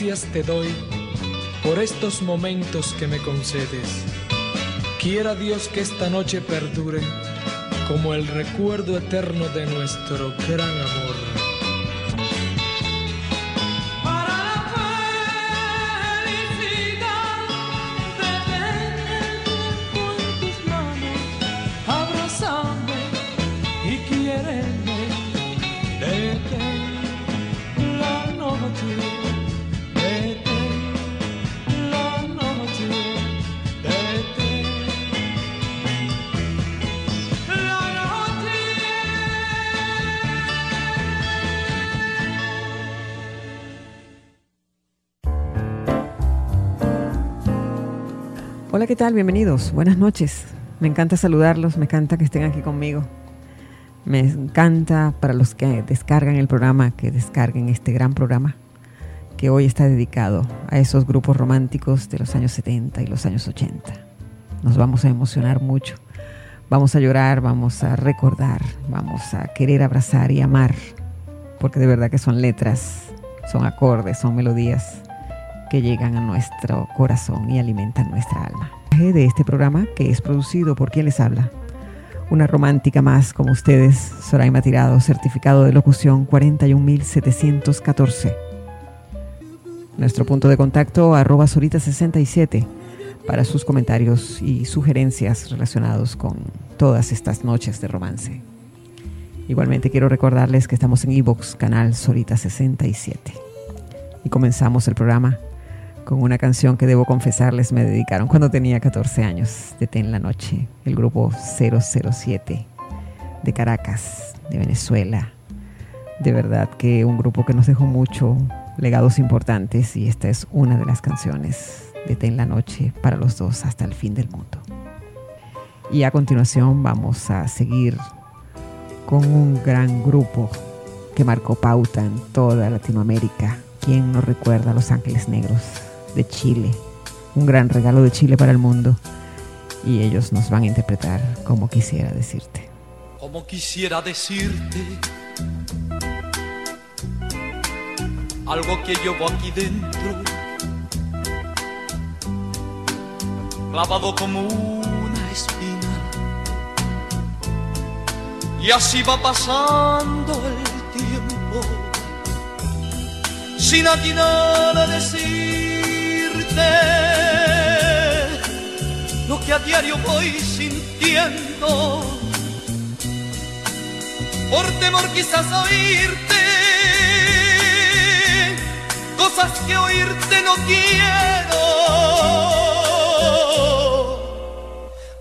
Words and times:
Te 0.00 0.42
doy 0.42 0.68
por 1.62 1.78
estos 1.78 2.22
momentos 2.22 2.94
que 2.94 3.06
me 3.06 3.18
concedes. 3.18 4.02
Quiera 4.98 5.34
Dios 5.34 5.68
que 5.68 5.80
esta 5.80 6.08
noche 6.08 6.40
perdure 6.40 7.02
como 7.86 8.14
el 8.14 8.26
recuerdo 8.26 8.96
eterno 8.96 9.46
de 9.50 9.66
nuestro 9.66 10.32
gran 10.48 10.70
amor. 10.70 11.39
Bienvenidos. 49.00 49.72
Buenas 49.72 49.96
noches. 49.96 50.44
Me 50.78 50.86
encanta 50.86 51.16
saludarlos, 51.16 51.78
me 51.78 51.86
encanta 51.86 52.18
que 52.18 52.24
estén 52.24 52.44
aquí 52.44 52.60
conmigo. 52.60 53.02
Me 54.04 54.20
encanta 54.20 55.14
para 55.18 55.32
los 55.32 55.54
que 55.54 55.82
descargan 55.82 56.36
el 56.36 56.46
programa, 56.46 56.90
que 56.90 57.10
descarguen 57.10 57.70
este 57.70 57.92
gran 57.92 58.12
programa 58.12 58.56
que 59.38 59.48
hoy 59.48 59.64
está 59.64 59.88
dedicado 59.88 60.46
a 60.68 60.78
esos 60.78 61.06
grupos 61.06 61.38
románticos 61.38 62.10
de 62.10 62.18
los 62.18 62.36
años 62.36 62.52
70 62.52 63.00
y 63.00 63.06
los 63.06 63.24
años 63.24 63.48
80. 63.48 63.90
Nos 64.62 64.76
vamos 64.76 65.06
a 65.06 65.08
emocionar 65.08 65.62
mucho. 65.62 65.96
Vamos 66.68 66.94
a 66.94 67.00
llorar, 67.00 67.40
vamos 67.40 67.82
a 67.82 67.96
recordar, 67.96 68.60
vamos 68.90 69.32
a 69.32 69.48
querer 69.54 69.82
abrazar 69.82 70.30
y 70.30 70.42
amar, 70.42 70.74
porque 71.58 71.80
de 71.80 71.86
verdad 71.86 72.10
que 72.10 72.18
son 72.18 72.42
letras, 72.42 73.06
son 73.50 73.64
acordes, 73.64 74.18
son 74.18 74.36
melodías 74.36 75.02
que 75.70 75.80
llegan 75.80 76.16
a 76.16 76.20
nuestro 76.20 76.86
corazón 76.96 77.50
y 77.50 77.58
alimentan 77.58 78.10
nuestra 78.10 78.44
alma. 78.44 78.79
De 79.00 79.24
este 79.24 79.46
programa 79.46 79.86
que 79.96 80.10
es 80.10 80.20
producido 80.20 80.76
por 80.76 80.90
quien 80.90 81.06
les 81.06 81.20
habla, 81.20 81.50
una 82.28 82.46
romántica 82.46 83.00
más 83.00 83.32
como 83.32 83.50
ustedes, 83.50 83.96
Soraima 83.96 84.60
Tirado, 84.60 85.00
certificado 85.00 85.64
de 85.64 85.72
locución 85.72 86.26
41714. 86.26 88.36
Nuestro 89.96 90.26
punto 90.26 90.48
de 90.48 90.58
contacto 90.58 91.14
arroba 91.14 91.46
Sorita67 91.46 92.66
para 93.26 93.44
sus 93.44 93.64
comentarios 93.64 94.42
y 94.42 94.66
sugerencias 94.66 95.50
relacionados 95.50 96.14
con 96.14 96.36
todas 96.76 97.10
estas 97.10 97.42
noches 97.42 97.80
de 97.80 97.88
romance. 97.88 98.42
Igualmente 99.48 99.88
quiero 99.88 100.10
recordarles 100.10 100.68
que 100.68 100.74
estamos 100.74 101.04
en 101.04 101.12
Evox, 101.12 101.56
canal 101.56 101.94
Sorita67. 101.94 103.16
Y 104.24 104.28
comenzamos 104.28 104.86
el 104.88 104.94
programa 104.94 105.38
con 106.10 106.24
una 106.24 106.38
canción 106.38 106.76
que 106.76 106.88
debo 106.88 107.04
confesarles 107.04 107.72
me 107.72 107.84
dedicaron 107.84 108.26
cuando 108.26 108.50
tenía 108.50 108.80
14 108.80 109.22
años, 109.22 109.76
de 109.78 109.86
Ten 109.86 110.10
la 110.10 110.18
Noche, 110.18 110.66
el 110.84 110.96
grupo 110.96 111.30
007 111.30 112.66
de 113.44 113.52
Caracas, 113.52 114.34
de 114.50 114.58
Venezuela. 114.58 115.32
De 116.18 116.32
verdad 116.32 116.68
que 116.68 117.04
un 117.04 117.16
grupo 117.16 117.46
que 117.46 117.54
nos 117.54 117.68
dejó 117.68 117.84
mucho, 117.84 118.36
legados 118.76 119.20
importantes 119.20 119.96
y 119.96 120.08
esta 120.08 120.28
es 120.28 120.48
una 120.50 120.76
de 120.76 120.84
las 120.84 121.00
canciones 121.00 121.92
de 122.08 122.16
Ten 122.16 122.36
la 122.36 122.44
Noche 122.44 122.92
para 123.02 123.16
los 123.16 123.38
dos 123.38 123.64
hasta 123.64 123.84
el 123.84 123.94
fin 123.94 124.12
del 124.12 124.28
mundo. 124.30 124.58
Y 125.92 126.02
a 126.02 126.10
continuación 126.10 126.82
vamos 126.82 127.30
a 127.30 127.46
seguir 127.46 127.96
con 129.06 129.24
un 129.32 129.62
gran 129.64 130.02
grupo 130.02 130.50
que 131.14 131.22
marcó 131.22 131.54
pauta 131.54 132.04
en 132.04 132.18
toda 132.32 132.68
Latinoamérica. 132.68 133.58
¿Quién 133.80 134.10
no 134.10 134.20
recuerda 134.20 134.72
a 134.72 134.74
Los 134.74 134.90
Ángeles 134.90 135.28
Negros? 135.28 135.89
De 136.14 136.26
Chile, 136.26 136.70
un 137.34 137.46
gran 137.46 137.68
regalo 137.68 138.02
de 138.02 138.10
Chile 138.10 138.36
para 138.36 138.52
el 138.52 138.58
mundo. 138.58 138.96
Y 139.84 140.02
ellos 140.02 140.32
nos 140.32 140.50
van 140.50 140.64
a 140.64 140.66
interpretar 140.66 141.20
como 141.44 141.68
quisiera 141.68 142.12
decirte. 142.12 142.68
Como 143.18 143.46
quisiera 143.46 144.02
decirte 144.02 144.98
algo 148.46 148.82
que 148.82 148.94
llevo 148.96 149.26
aquí 149.28 149.50
dentro, 149.52 150.22
clavado 153.70 154.14
como 154.16 154.40
una 154.40 155.30
espina. 155.30 155.92
Y 158.60 158.70
así 158.72 159.02
va 159.02 159.22
pasando 159.22 160.32
el 160.32 161.00
tiempo, 161.00 161.60
sin 163.58 163.86
atinar 163.86 164.76
a 164.76 164.86
decir 164.88 165.79
lo 169.28 169.40
que 169.40 169.52
a 169.52 169.58
diario 169.60 169.96
voy 169.98 170.30
sintiendo. 170.40 172.02
Por 174.50 174.66
temor 174.80 175.06
quizás 175.14 175.46
oírte, 175.52 176.42
cosas 179.16 179.52
que 179.66 179.76
oírte 179.76 180.42
no 180.42 180.54
quiero. 180.66 181.60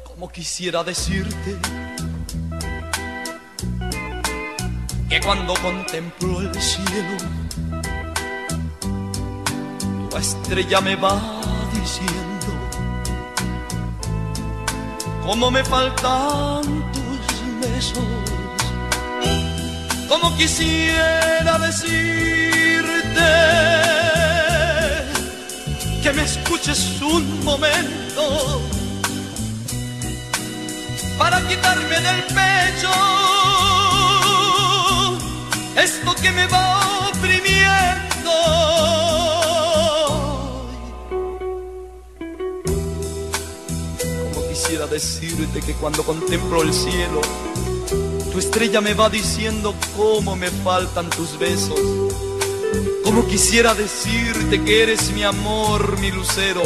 Como 0.03 0.29
quisiera 0.29 0.83
decirte 0.83 1.57
que 5.09 5.19
cuando 5.21 5.53
contemplo 5.55 6.41
el 6.41 6.61
cielo, 6.61 7.38
estrella 10.17 10.81
me 10.81 10.95
va 10.95 11.21
diciendo 11.73 12.47
cómo 15.23 15.51
me 15.51 15.63
faltan 15.63 16.63
tus 16.91 17.61
besos, 17.61 18.03
cómo 20.07 20.35
quisiera 20.35 21.59
decirte 21.59 21.99
que 26.01 26.13
me 26.13 26.23
escuches 26.23 27.01
un 27.01 27.43
momento 27.43 28.61
para 31.19 31.39
quitarme 31.47 31.99
del 31.99 32.23
pecho 32.23 32.89
esto 35.75 36.15
que 36.15 36.31
me 36.31 36.47
va 36.47 37.09
oprimiendo. 37.09 37.88
Decirte 44.89 45.61
que 45.61 45.73
cuando 45.73 46.03
contemplo 46.03 46.61
el 46.61 46.73
cielo, 46.73 47.21
tu 48.31 48.39
estrella 48.39 48.81
me 48.81 48.93
va 48.93 49.09
diciendo 49.09 49.75
cómo 49.95 50.35
me 50.35 50.49
faltan 50.49 51.09
tus 51.09 51.37
besos. 51.37 51.79
Como 53.03 53.27
quisiera 53.27 53.73
decirte 53.73 54.63
que 54.63 54.83
eres 54.83 55.11
mi 55.11 55.23
amor, 55.23 55.99
mi 55.99 56.11
lucero, 56.11 56.61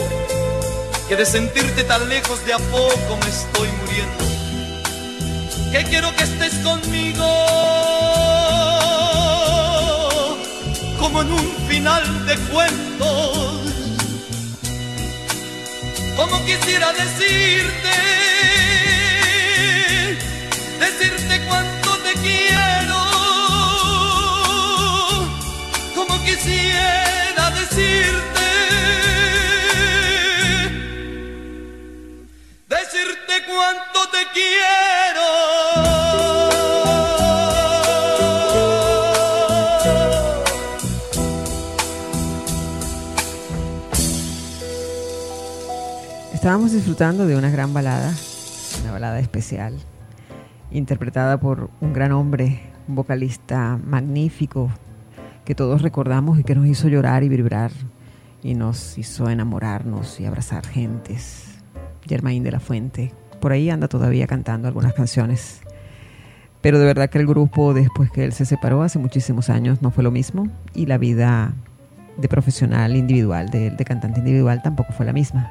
que 1.07 1.15
de 1.15 1.25
sentirte 1.25 1.83
tan 1.83 2.07
lejos 2.09 2.45
de 2.45 2.53
a 2.53 2.57
poco 2.57 3.17
me 3.21 3.29
estoy 3.29 3.69
muriendo, 3.81 4.25
que 5.71 5.83
quiero 5.89 6.15
que 6.15 6.23
estés 6.23 6.53
conmigo 6.63 7.25
como 10.99 11.21
en 11.21 11.31
un 11.31 11.55
final 11.67 12.25
de 12.25 12.35
cuentos. 12.51 13.62
Como 16.23 16.45
quisiera 16.45 16.93
decirte, 16.93 17.89
disfrutando 46.83 47.25
de 47.25 47.37
una 47.37 47.49
gran 47.49 47.73
balada, 47.73 48.13
una 48.83 48.91
balada 48.91 49.17
especial, 49.21 49.73
interpretada 50.69 51.39
por 51.39 51.69
un 51.79 51.93
gran 51.93 52.11
hombre, 52.11 52.59
un 52.89 52.95
vocalista 52.95 53.79
magnífico, 53.81 54.69
que 55.45 55.55
todos 55.55 55.81
recordamos 55.81 56.39
y 56.39 56.43
que 56.43 56.55
nos 56.55 56.67
hizo 56.67 56.89
llorar 56.89 57.23
y 57.23 57.29
vibrar 57.29 57.71
y 58.41 58.55
nos 58.55 58.97
hizo 58.97 59.29
enamorarnos 59.29 60.19
y 60.19 60.25
abrazar 60.25 60.65
gentes. 60.65 61.55
Germain 62.05 62.43
de 62.43 62.51
la 62.51 62.59
Fuente. 62.59 63.13
Por 63.39 63.53
ahí 63.53 63.69
anda 63.69 63.87
todavía 63.87 64.27
cantando 64.27 64.67
algunas 64.67 64.91
canciones. 64.93 65.61
Pero 66.59 66.79
de 66.79 66.85
verdad 66.85 67.09
que 67.09 67.17
el 67.17 67.27
grupo, 67.27 67.73
después 67.73 68.11
que 68.11 68.25
él 68.25 68.33
se 68.33 68.43
separó 68.43 68.81
hace 68.81 68.99
muchísimos 68.99 69.49
años, 69.49 69.81
no 69.81 69.89
fue 69.89 70.03
lo 70.03 70.11
mismo. 70.11 70.49
Y 70.73 70.87
la 70.87 70.97
vida 70.97 71.53
de 72.17 72.27
profesional 72.27 72.97
individual, 72.97 73.47
de, 73.51 73.71
de 73.71 73.85
cantante 73.85 74.19
individual, 74.19 74.61
tampoco 74.61 74.91
fue 74.91 75.05
la 75.05 75.13
misma. 75.13 75.49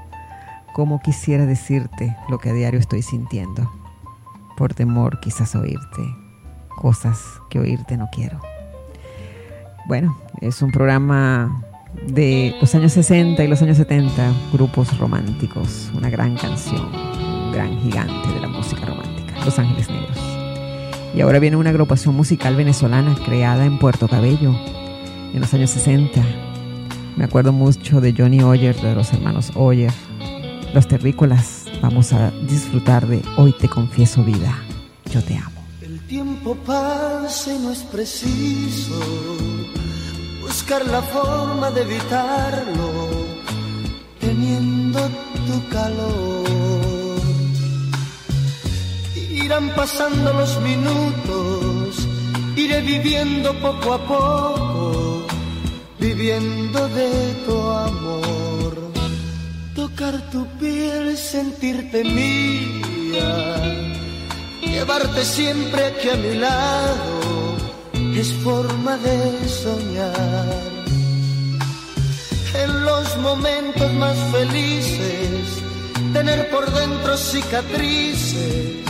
Como 0.73 1.01
quisiera 1.01 1.47
decirte 1.47 2.17
lo 2.29 2.39
que 2.39 2.51
a 2.51 2.53
diario 2.53 2.81
estoy 2.81 3.03
sintiendo. 3.03 3.71
Por 4.57 4.75
temor 4.75 5.21
quizás 5.21 5.55
oírte. 5.55 6.03
Cosas 6.77 7.19
que 7.51 7.59
oírte 7.59 7.97
no 7.97 8.09
quiero. 8.11 8.41
Bueno, 9.87 10.17
es 10.41 10.63
un 10.63 10.71
programa 10.71 11.63
de 12.07 12.55
los 12.61 12.75
años 12.75 12.93
60 12.93 13.43
y 13.43 13.49
los 13.49 13.61
años 13.63 13.77
70, 13.77 14.33
grupos 14.53 14.97
románticos, 14.99 15.91
una 15.95 16.09
gran 16.09 16.37
canción, 16.37 16.89
un 16.95 17.53
gran 17.53 17.79
gigante 17.81 18.29
de 18.33 18.41
la 18.41 18.49
música 18.49 18.87
romántica, 18.87 19.35
Los 19.45 19.59
Ángeles 19.59 19.91
Negros. 19.91 20.19
Y 21.15 21.21
ahora 21.21 21.39
viene 21.39 21.57
una 21.57 21.71
agrupación 21.71 22.15
musical 22.15 22.57
venezolana 22.57 23.15
creada 23.27 23.67
en 23.67 23.79
Puerto 23.79 24.09
Cabello 24.09 24.55
en 25.35 25.41
los 25.41 25.53
años 25.53 25.71
60. 25.71 26.21
Me 27.17 27.25
acuerdo 27.25 27.53
mucho 27.53 28.01
de 28.01 28.15
Johnny 28.17 28.43
Oyer, 28.43 28.75
de 28.81 28.95
los 28.95 29.13
hermanos 29.13 29.53
Oyer, 29.55 29.93
los 30.75 30.87
terrícolas. 30.89 31.65
Vamos 31.81 32.13
a 32.13 32.31
disfrutar 32.49 33.07
de 33.07 33.23
Hoy 33.37 33.53
te 33.53 33.69
confieso 33.69 34.23
vida, 34.25 34.59
yo 35.11 35.23
te 35.23 35.37
amo. 35.37 35.63
El 35.81 36.01
tiempo 36.07 36.55
pasa 36.55 37.55
y 37.55 37.59
no 37.59 37.71
es 37.73 37.81
preciso 37.81 39.01
buscar 40.41 40.87
la 40.87 41.03
forma 41.03 41.71
de 41.71 41.83
evitarlo, 41.83 43.09
teniendo 44.21 45.01
tu 45.47 45.69
calor. 45.71 47.21
Irán 49.31 49.73
pasando 49.75 50.33
los 50.35 50.61
minutos, 50.61 52.07
iré 52.57 52.81
viviendo 52.83 53.53
poco 53.61 53.95
a 53.95 53.99
poco, 54.07 55.27
viviendo 55.99 56.89
de 56.89 57.35
tu 57.47 57.61
amor. 57.61 58.42
Tocar 60.03 60.21
tu 60.33 60.45
piel, 60.59 61.17
sentirte 61.17 62.03
mía, 62.03 63.31
llevarte 64.61 65.25
siempre 65.25 65.85
aquí 65.85 66.09
a 66.09 66.17
mi 66.17 66.35
lado, 66.35 67.57
es 68.13 68.33
forma 68.43 68.97
de 68.97 69.49
soñar. 69.49 70.73
En 72.63 72.85
los 72.85 73.17
momentos 73.19 73.93
más 73.93 74.17
felices, 74.33 75.63
tener 76.13 76.51
por 76.51 76.69
dentro 76.73 77.17
cicatrices 77.17 78.85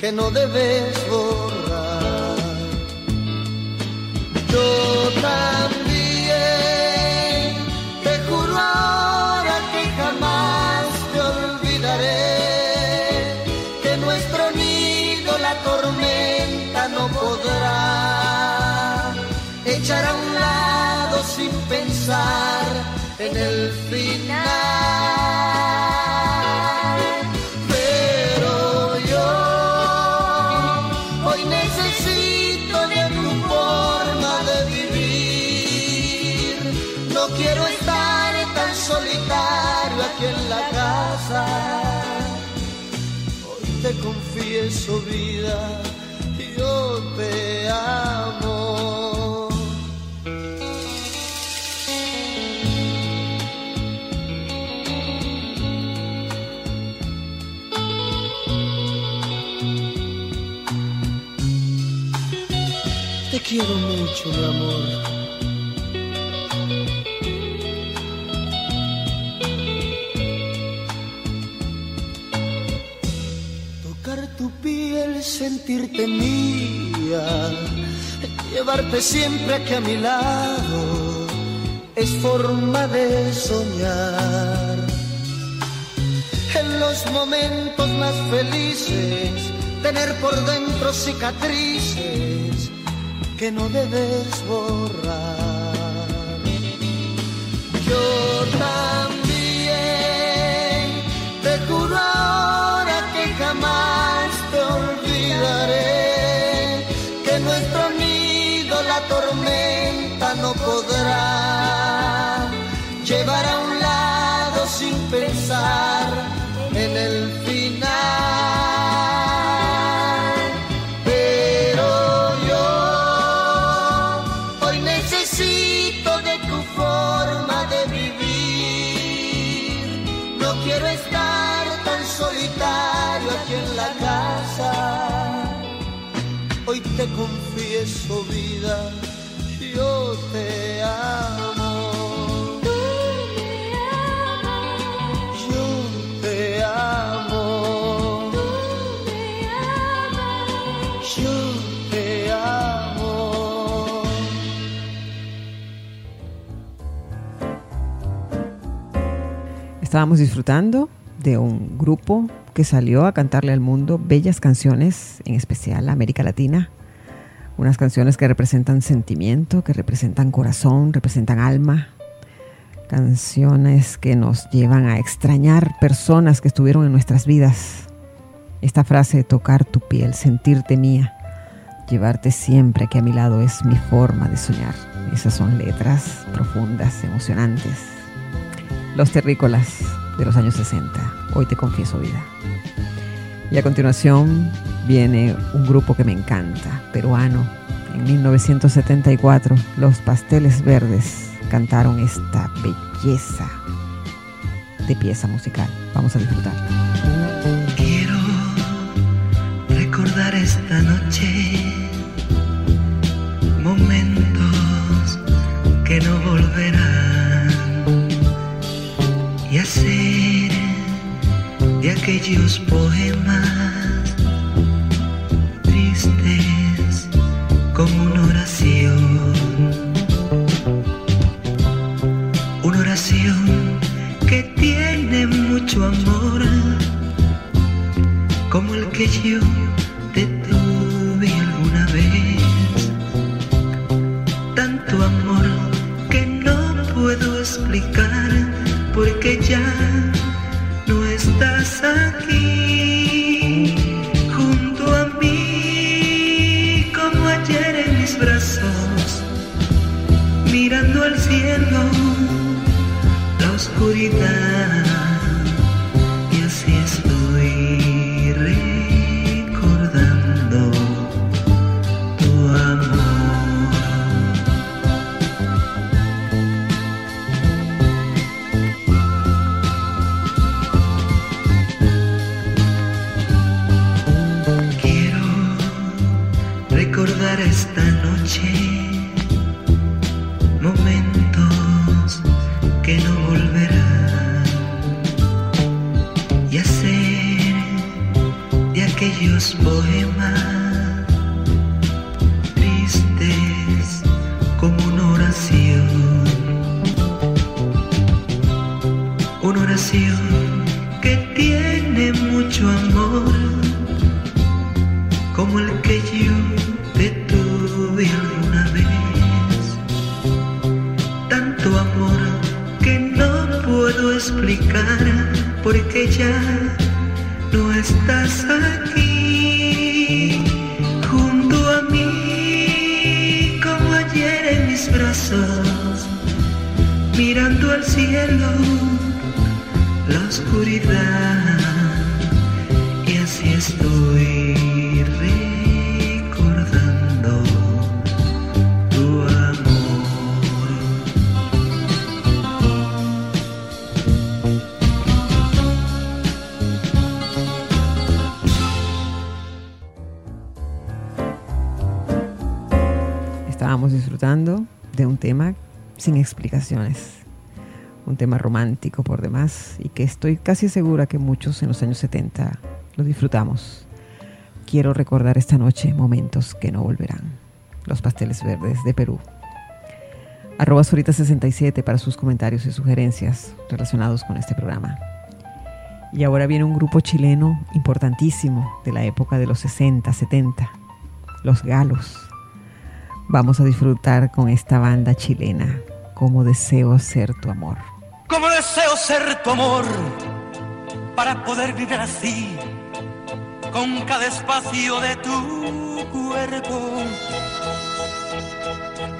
que 0.00 0.12
no 0.12 0.30
debes 0.30 0.94
borrar. 1.10 2.36
Yo 4.50 5.10
también 5.20 5.73
confieso 44.94 45.00
vida, 45.10 45.80
yo 46.56 47.02
te 47.16 47.68
amo. 47.68 49.48
Te 63.30 63.40
quiero 63.40 63.74
mucho, 63.74 64.28
mi 64.28 64.44
amor. 64.44 65.13
Sentirte 75.64 76.06
mía, 76.06 77.50
llevarte 78.52 79.00
siempre 79.00 79.54
aquí 79.54 79.72
a 79.74 79.80
mi 79.80 79.96
lado, 79.96 81.26
es 81.96 82.10
forma 82.16 82.86
de 82.88 83.32
soñar. 83.32 84.76
En 86.54 86.80
los 86.80 87.10
momentos 87.12 87.88
más 87.88 88.14
felices, 88.30 89.32
tener 89.82 90.14
por 90.20 90.34
dentro 90.44 90.92
cicatrices 90.92 92.70
que 93.38 93.50
no 93.50 93.66
debes 93.70 94.46
borrar. 94.46 95.74
Yo 97.88 98.58
te 136.96 137.06
confieso 137.06 138.24
vida, 138.30 138.90
yo 139.74 140.14
te 140.32 140.82
amo. 140.82 141.90
Yo 145.48 145.66
te 146.22 146.62
amo. 146.62 148.30
Yo 151.16 151.36
te 151.90 152.32
amo. 152.32 154.02
Estábamos 159.82 160.18
disfrutando 160.20 160.88
de 161.22 161.38
un 161.38 161.76
grupo 161.76 162.28
que 162.52 162.62
salió 162.62 163.04
a 163.06 163.12
cantarle 163.12 163.52
al 163.52 163.58
mundo 163.58 164.00
bellas 164.02 164.38
canciones, 164.38 165.20
en 165.24 165.34
especial 165.34 165.88
a 165.88 165.92
América 165.92 166.22
Latina. 166.22 166.70
Unas 167.56 167.76
canciones 167.76 168.16
que 168.16 168.26
representan 168.26 168.82
sentimiento, 168.82 169.62
que 169.62 169.72
representan 169.72 170.32
corazón, 170.32 170.92
representan 170.92 171.38
alma. 171.38 171.88
Canciones 172.88 173.96
que 173.96 174.16
nos 174.16 174.50
llevan 174.50 174.86
a 174.86 174.98
extrañar 174.98 175.78
personas 175.80 176.40
que 176.40 176.48
estuvieron 176.48 176.84
en 176.84 176.92
nuestras 176.92 177.26
vidas. 177.26 177.84
Esta 178.60 178.82
frase 178.82 179.18
de 179.18 179.24
tocar 179.24 179.64
tu 179.64 179.80
piel, 179.80 180.14
sentirte 180.14 180.76
mía, 180.76 181.14
llevarte 181.88 182.30
siempre 182.30 182.86
aquí 182.86 182.98
a 182.98 183.02
mi 183.02 183.12
lado 183.12 183.40
es 183.40 183.64
mi 183.64 183.76
forma 183.76 184.28
de 184.28 184.36
soñar. 184.36 184.74
Esas 185.12 185.34
son 185.34 185.58
letras 185.58 186.26
profundas, 186.32 187.04
emocionantes. 187.04 187.78
Los 188.96 189.12
terrícolas 189.12 189.80
de 190.18 190.24
los 190.24 190.36
años 190.36 190.54
60. 190.54 190.90
Hoy 191.34 191.46
te 191.46 191.56
confieso 191.56 191.98
vida. 191.98 192.20
Y 193.54 193.58
a 193.58 193.62
continuación 193.62 194.50
viene 194.88 195.36
un 195.52 195.64
grupo 195.64 195.94
que 195.94 196.02
me 196.02 196.10
encanta, 196.10 196.82
peruano. 196.92 197.48
En 197.94 198.02
1974, 198.02 199.54
los 199.76 199.98
Pasteles 199.98 200.60
Verdes 200.64 201.30
cantaron 201.50 202.00
esta 202.00 202.50
belleza 202.64 203.48
de 204.88 204.96
pieza 204.96 205.28
musical. 205.28 205.68
Vamos 205.94 206.16
a 206.16 206.18
disfrutar. 206.18 206.52
Quiero 207.76 208.18
recordar 209.68 210.34
esta 210.34 210.82
noche 210.82 211.52
momentos 213.62 215.20
que 215.84 216.00
no 216.00 216.18
volverán 216.28 217.50
y 219.48 219.58
hacer 219.58 220.23
de 221.84 221.90
aquellos 221.90 222.58
poemas 222.60 224.16
tristes 225.64 227.10
como 227.74 228.04
una 228.04 228.22
oración. 228.26 229.20
Una 232.62 232.78
oración 232.78 233.78
que 234.26 234.44
tiene 234.56 235.26
mucho 235.26 235.84
amor 235.84 236.40
como 238.48 238.74
el 238.74 238.86
que 238.88 239.06
yo 239.06 239.40
mirando 337.16 337.70
al 337.70 337.84
cielo 337.84 338.48
la 340.08 340.20
oscuridad 340.28 341.58
y 343.06 343.16
así 343.18 343.50
estoy 343.50 345.04
recordando 346.24 347.42
tu 348.90 349.22
amor. 349.22 349.62
Estábamos 363.48 363.92
disfrutando 363.92 364.64
de 364.96 365.06
un 365.06 365.16
tema 365.16 365.54
sin 365.96 366.16
explicaciones, 366.16 367.18
un 368.06 368.16
tema 368.16 368.38
romántico 368.38 369.02
por 369.02 369.22
demás 369.22 369.76
y 369.78 369.88
que 369.88 370.02
estoy 370.02 370.36
casi 370.36 370.68
segura 370.68 371.06
que 371.06 371.18
muchos 371.18 371.62
en 371.62 371.68
los 371.68 371.82
años 371.82 371.98
70 371.98 372.58
lo 372.96 373.04
disfrutamos. 373.04 373.86
Quiero 374.66 374.94
recordar 374.94 375.38
esta 375.38 375.58
noche 375.58 375.92
momentos 375.94 376.54
que 376.54 376.72
no 376.72 376.82
volverán. 376.82 377.38
Los 377.84 378.02
pasteles 378.02 378.42
verdes 378.42 378.82
de 378.84 378.94
Perú. 378.94 379.18
Arroba 380.58 380.82
Zorita67 380.82 381.82
para 381.82 381.98
sus 381.98 382.16
comentarios 382.16 382.64
y 382.66 382.72
sugerencias 382.72 383.54
relacionados 383.68 384.24
con 384.24 384.36
este 384.36 384.54
programa. 384.54 384.96
Y 386.12 386.22
ahora 386.22 386.46
viene 386.46 386.64
un 386.64 386.74
grupo 386.74 387.00
chileno 387.00 387.60
importantísimo 387.74 388.80
de 388.84 388.92
la 388.92 389.04
época 389.04 389.38
de 389.38 389.46
los 389.46 389.58
60, 389.60 390.12
70, 390.12 390.70
los 391.42 391.64
galos. 391.64 392.23
Vamos 393.28 393.58
a 393.58 393.64
disfrutar 393.64 394.30
con 394.30 394.48
esta 394.48 394.78
banda 394.78 395.14
chilena, 395.14 395.80
como 396.14 396.44
deseo 396.44 396.98
ser 396.98 397.34
tu 397.40 397.50
amor. 397.50 397.78
Como 398.28 398.48
deseo 398.48 398.96
ser 398.96 399.42
tu 399.42 399.50
amor 399.50 399.84
para 401.16 401.44
poder 401.44 401.72
vivir 401.72 401.98
así 401.98 402.56
con 403.72 404.02
cada 404.02 404.26
espacio 404.26 405.00
de 405.00 405.16
tu 405.16 406.08
cuerpo. 406.12 407.02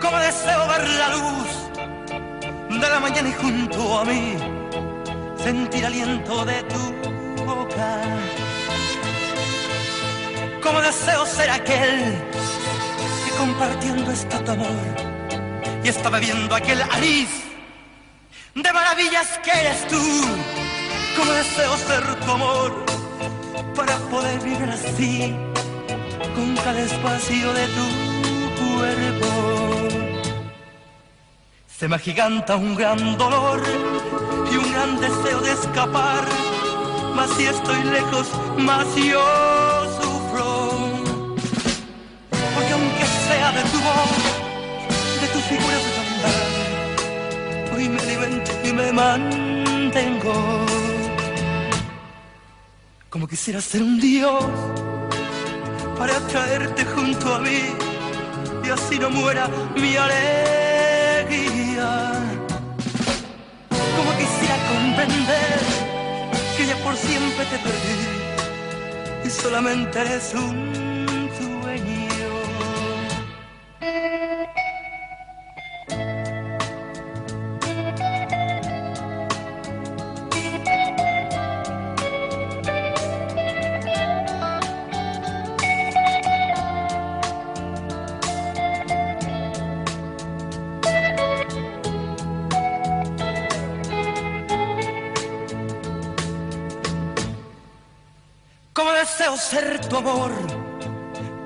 como 0.01 0.19
deseo 0.19 0.69
ver 0.69 0.89
la 0.91 1.09
luz 1.09 2.81
de 2.81 2.89
la 2.89 3.01
mañana 3.01 3.29
y 3.29 3.33
junto 3.33 3.99
a 3.99 4.05
mí 4.05 4.37
sentir 5.43 5.87
aliento 5.87 6.45
de 6.45 6.63
tu 6.65 7.45
boca. 7.45 8.03
Como 10.63 10.81
deseo 10.81 11.27
ser 11.27 11.51
aquel 11.51 12.23
que 12.33 12.64
compartiendo 13.39 14.11
este 14.11 14.39
tu 14.39 14.51
amor 14.53 15.15
y 15.83 15.89
está 15.89 16.11
bebiendo 16.11 16.55
aquel 16.55 16.81
anís 16.83 17.29
de 18.55 18.73
maravillas 18.73 19.39
que 19.43 19.51
eres 19.51 19.87
tú. 19.89 20.01
Como 21.17 21.33
deseo 21.33 21.77
ser 21.77 22.15
tu 22.25 22.31
amor 22.33 22.85
para 23.75 23.97
poder 24.11 24.41
vivir 24.41 24.69
así 24.69 25.35
con 26.35 26.57
cada 26.57 26.81
espacio 26.81 27.53
de 27.53 27.67
tu 27.69 28.75
cuerpo. 28.75 29.95
Se 31.67 31.89
me 31.89 31.97
agiganta 31.97 32.57
un 32.57 32.75
gran 32.75 33.17
dolor 33.19 33.63
y 34.51 34.57
un 34.57 34.73
gran 34.73 35.01
deseo 35.01 35.41
de 35.41 35.53
escapar, 35.53 36.25
mas 37.15 37.31
si 37.31 37.47
estoy 37.47 37.83
lejos, 37.85 38.29
más 38.57 38.87
yo 38.97 39.74
de 45.21 45.27
tu 45.33 45.41
figura 45.41 45.77
de 45.85 45.91
andar, 46.05 46.45
hoy 47.75 47.85
me 47.89 48.01
alimento 48.01 48.51
y 48.65 48.73
me 48.73 48.93
mantengo. 48.93 50.35
Como 53.11 53.27
quisiera 53.29 53.61
ser 53.61 53.83
un 53.83 54.01
dios 54.01 54.45
para 55.99 56.19
traerte 56.27 56.85
junto 56.85 57.35
a 57.35 57.39
mí 57.39 57.61
y 58.65 58.71
así 58.71 58.99
no 58.99 59.11
muera 59.11 59.49
mi 59.77 59.97
alegría. 59.97 61.89
Como 63.97 64.11
quisiera 64.19 64.57
comprender 64.73 65.61
que 66.57 66.67
ya 66.67 66.77
por 66.85 66.97
siempre 66.97 67.45
te 67.47 67.59
perdí 67.59 68.25
y 69.25 69.31
solamente 69.31 70.01
eres 70.01 70.35
un 70.35 70.84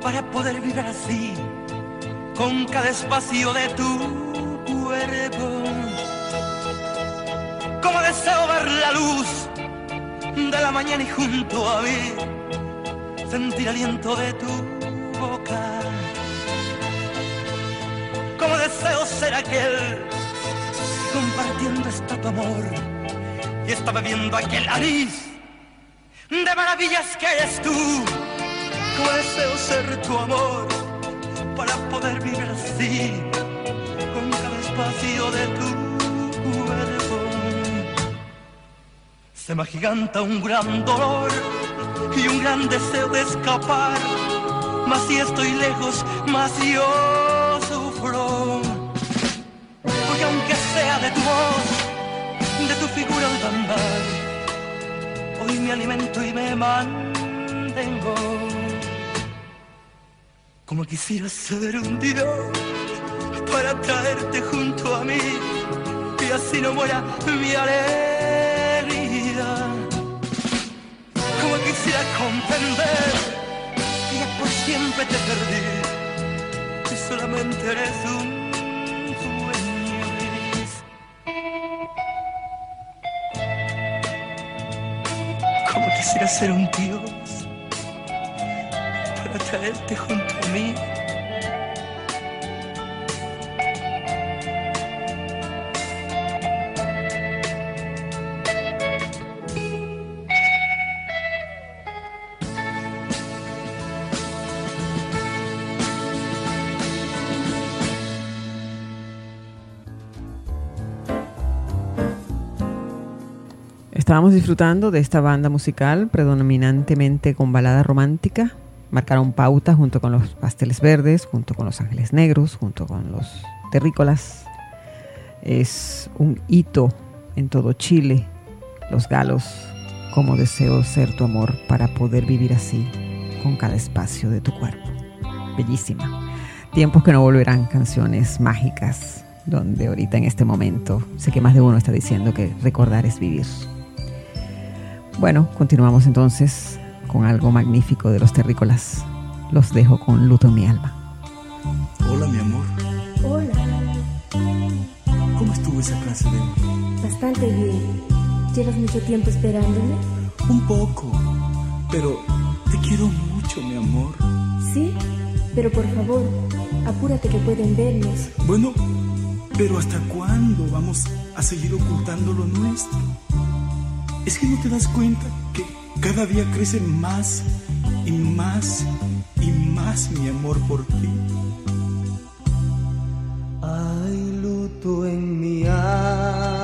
para 0.01 0.21
poder 0.33 0.61
vivir 0.61 0.81
así 0.81 1.35
con 2.37 2.65
cada 2.67 2.89
espacio 2.89 3.53
de 3.53 3.69
tu 3.69 3.91
cuerpo. 4.67 5.63
Como 7.81 8.01
deseo 8.01 8.49
ver 8.49 8.69
la 8.69 8.93
luz 8.93 9.49
de 10.35 10.61
la 10.61 10.73
mañana 10.73 11.05
y 11.05 11.09
junto 11.09 11.69
a 11.69 11.83
mí 11.83 12.15
sentir 13.31 13.69
aliento 13.69 14.17
de 14.17 14.33
tu 14.33 14.51
boca. 15.21 15.81
Como 18.39 18.57
deseo 18.57 19.07
ser 19.07 19.35
aquel 19.35 20.05
compartiendo 21.13 21.89
este 21.89 22.17
tu 22.17 22.29
amor 22.29 22.65
y 23.69 23.71
está 23.71 23.93
bebiendo 23.93 24.37
aquel 24.37 24.69
anís 24.69 25.27
de 26.29 26.55
maravillas 26.57 27.17
que 27.17 27.27
eres 27.27 27.63
tú. 27.63 28.28
Como 28.99 29.13
deseo 29.13 29.57
ser 29.57 30.03
tu 30.03 30.19
amor 30.19 30.67
para 31.57 31.77
poder 31.89 32.21
vivir 32.21 32.43
así 32.43 33.13
con 34.13 34.29
cada 34.31 34.59
espacio 34.59 35.31
de 35.31 35.47
tu 35.59 35.69
cuerpo. 36.43 37.19
Se 39.35 39.55
me 39.55 39.63
agiganta 39.63 40.21
un 40.23 40.43
gran 40.43 40.85
dolor 40.85 41.31
y 42.17 42.27
un 42.27 42.41
gran 42.41 42.69
deseo 42.69 43.09
de 43.09 43.21
escapar. 43.23 43.99
Mas 44.89 45.01
si 45.07 45.19
estoy 45.19 45.53
lejos, 45.53 46.05
más 46.27 46.53
yo 46.61 47.61
sufro. 47.69 48.63
Porque 49.83 50.25
aunque 50.25 50.55
sea 50.75 50.99
de 50.99 51.11
tu 51.13 51.21
voz, 51.21 51.67
de 52.69 52.75
tu 52.75 52.89
figura 52.89 53.27
al 53.29 53.55
andar, 53.55 54.03
hoy 55.41 55.59
me 55.61 55.73
alimento 55.73 56.25
y 56.25 56.33
me 56.33 56.57
mantengo. 56.57 58.15
Como 60.69 60.85
quisiera 60.85 61.29
ser 61.31 61.77
un 61.79 61.99
dios 61.99 62.29
para 63.51 63.81
traerte 63.81 64.43
junto 64.43 64.95
a 64.95 65.03
mí 65.03 65.19
y 66.21 66.25
así 66.31 66.61
no 66.61 66.75
muera 66.75 67.03
mi 67.25 67.55
alegría. 67.55 69.07
Como 71.41 71.57
quisiera 71.65 72.01
comprender 72.19 73.15
que 74.11 74.17
ya 74.21 74.29
por 74.39 74.49
siempre 74.49 75.07
te 75.07 75.19
perdí 75.29 75.65
y 76.93 76.97
solamente 77.09 77.63
eres 77.73 78.05
un 78.05 78.39
quisiera 85.99 86.29
ser 86.29 86.53
un 86.53 86.71
dios 86.79 87.08
junto 89.97 90.35
a 90.43 90.53
mí. 90.53 90.75
Estábamos 113.93 114.33
disfrutando 114.33 114.91
de 114.91 115.01
esta 115.01 115.21
banda 115.21 115.49
musical 115.49 116.09
predominantemente 116.09 117.35
con 117.35 117.53
balada 117.53 117.83
romántica. 117.83 118.53
Marcaron 118.91 119.33
pauta 119.33 119.75
junto 119.75 120.01
con 120.01 120.13
los 120.13 120.31
Pasteles 120.31 120.81
Verdes, 120.81 121.27
junto 121.27 121.55
con 121.55 121.67
los 121.67 121.81
Ángeles 121.81 122.13
Negros, 122.13 122.57
junto 122.57 122.87
con 122.87 123.13
los 123.13 123.43
Terrícolas. 123.71 124.47
Es 125.43 126.11
un 126.17 126.41
hito 126.49 126.89
en 127.37 127.49
todo 127.49 127.75
Chile. 127.75 128.27
Los 128.91 129.09
galos, 129.09 129.45
como 130.15 130.37
deseo 130.37 130.83
ser 130.83 131.15
tu 131.17 131.25
amor 131.25 131.55
para 131.69 131.89
poder 131.89 132.25
vivir 132.25 132.55
así 132.55 132.89
con 133.43 133.57
cada 133.57 133.75
espacio 133.75 134.31
de 134.31 134.41
tu 134.41 134.59
cuerpo. 134.59 134.89
Bellísima. 135.59 136.35
Tiempos 136.73 137.05
que 137.05 137.13
no 137.13 137.21
volverán, 137.21 137.67
canciones 137.67 138.41
mágicas, 138.41 139.25
donde 139.45 139.89
ahorita 139.89 140.17
en 140.17 140.25
este 140.25 140.45
momento 140.45 141.03
sé 141.17 141.31
que 141.31 141.41
más 141.43 141.53
de 141.53 141.61
uno 141.61 141.77
está 141.77 141.93
diciendo 141.93 142.33
que 142.33 142.55
recordar 142.63 143.05
es 143.05 143.21
vivir. 143.21 143.47
Bueno, 145.19 145.49
continuamos 145.59 146.07
entonces 146.07 146.79
con 147.09 147.25
algo 147.25 147.51
magnífico 147.51 148.11
de 148.11 148.21
los 148.21 148.33
terrícolas. 148.33 149.05
Los 149.51 149.73
dejo 149.73 149.99
con 149.99 150.29
luto 150.29 150.49
en 150.49 150.55
mi 150.55 150.67
alma. 150.67 150.95
Hola, 152.09 152.27
mi 152.29 152.39
amor. 152.39 152.65
Hola, 153.25 153.53
¿Cómo 155.39 155.53
estuvo 155.53 155.81
esa 155.81 155.99
clase 156.01 156.29
de 156.31 156.39
bastante 157.03 157.47
bien. 157.47 158.03
¿Llevas 158.55 158.77
mucho 158.77 159.01
tiempo 159.01 159.31
esperándome? 159.31 159.95
Un 160.49 160.67
poco, 160.67 161.13
pero 161.91 162.21
te 162.71 162.79
quiero 162.79 163.07
mucho, 163.07 163.61
mi 163.63 163.77
amor. 163.77 164.15
Sí, 164.73 164.95
pero 165.55 165.71
por 165.71 165.87
favor, 165.95 166.23
apúrate 166.87 167.29
que 167.29 167.39
pueden 167.39 167.77
vernos. 167.77 168.31
Bueno, 168.47 168.73
pero 169.57 169.79
¿hasta 169.79 169.99
cuándo 170.09 170.67
vamos 170.71 171.05
a 171.37 171.43
seguir 171.43 171.75
ocultando 171.75 172.33
lo 172.33 172.45
nuestro? 172.47 172.99
Es 174.27 174.39
que 174.39 174.47
no 174.47 174.61
te 174.61 174.69
das 174.69 174.89
cuenta 174.89 175.27
que 175.53 175.65
cada 176.01 176.27
día 176.27 176.45
crece 176.55 176.81
más 176.81 177.43
y 178.07 178.13
más 178.13 178.85
y 179.41 179.51
más 179.51 180.11
mi 180.11 180.29
amor 180.29 180.59
por 180.69 180.85
ti. 180.87 181.09
Hay 183.63 184.41
luto 184.43 185.07
en 185.07 185.41
mi 185.41 185.65
alma. 185.65 186.58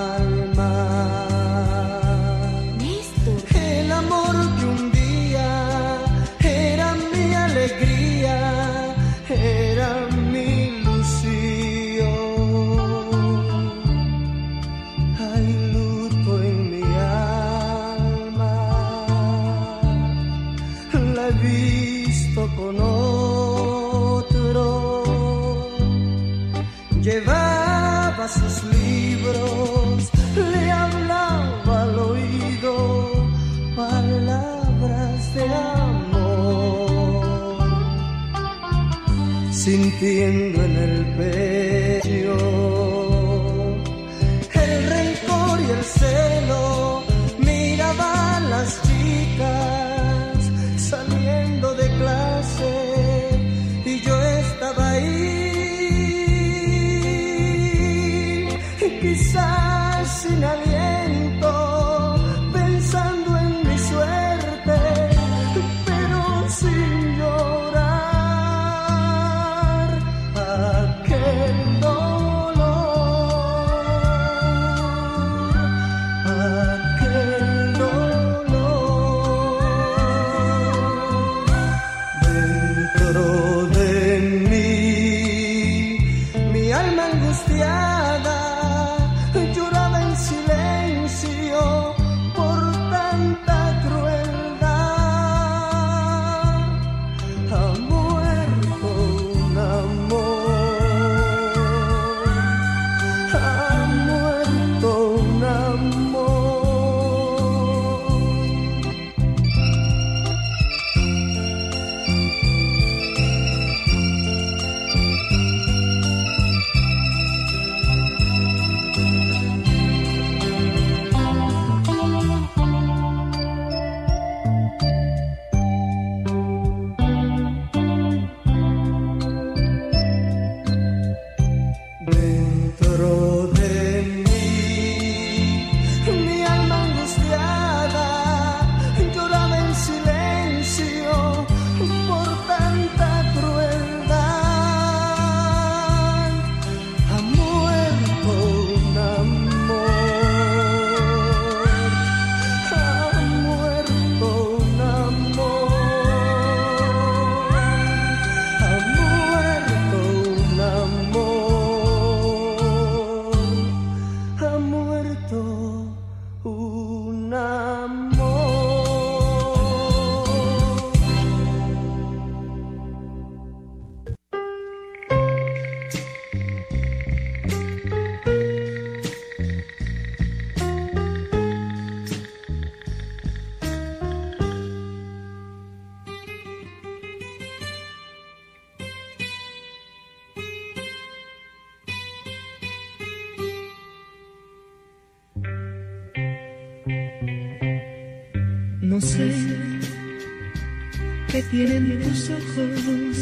que 201.35 201.43
tienen 201.43 202.01
tus 202.01 202.31
ojos. 202.31 203.17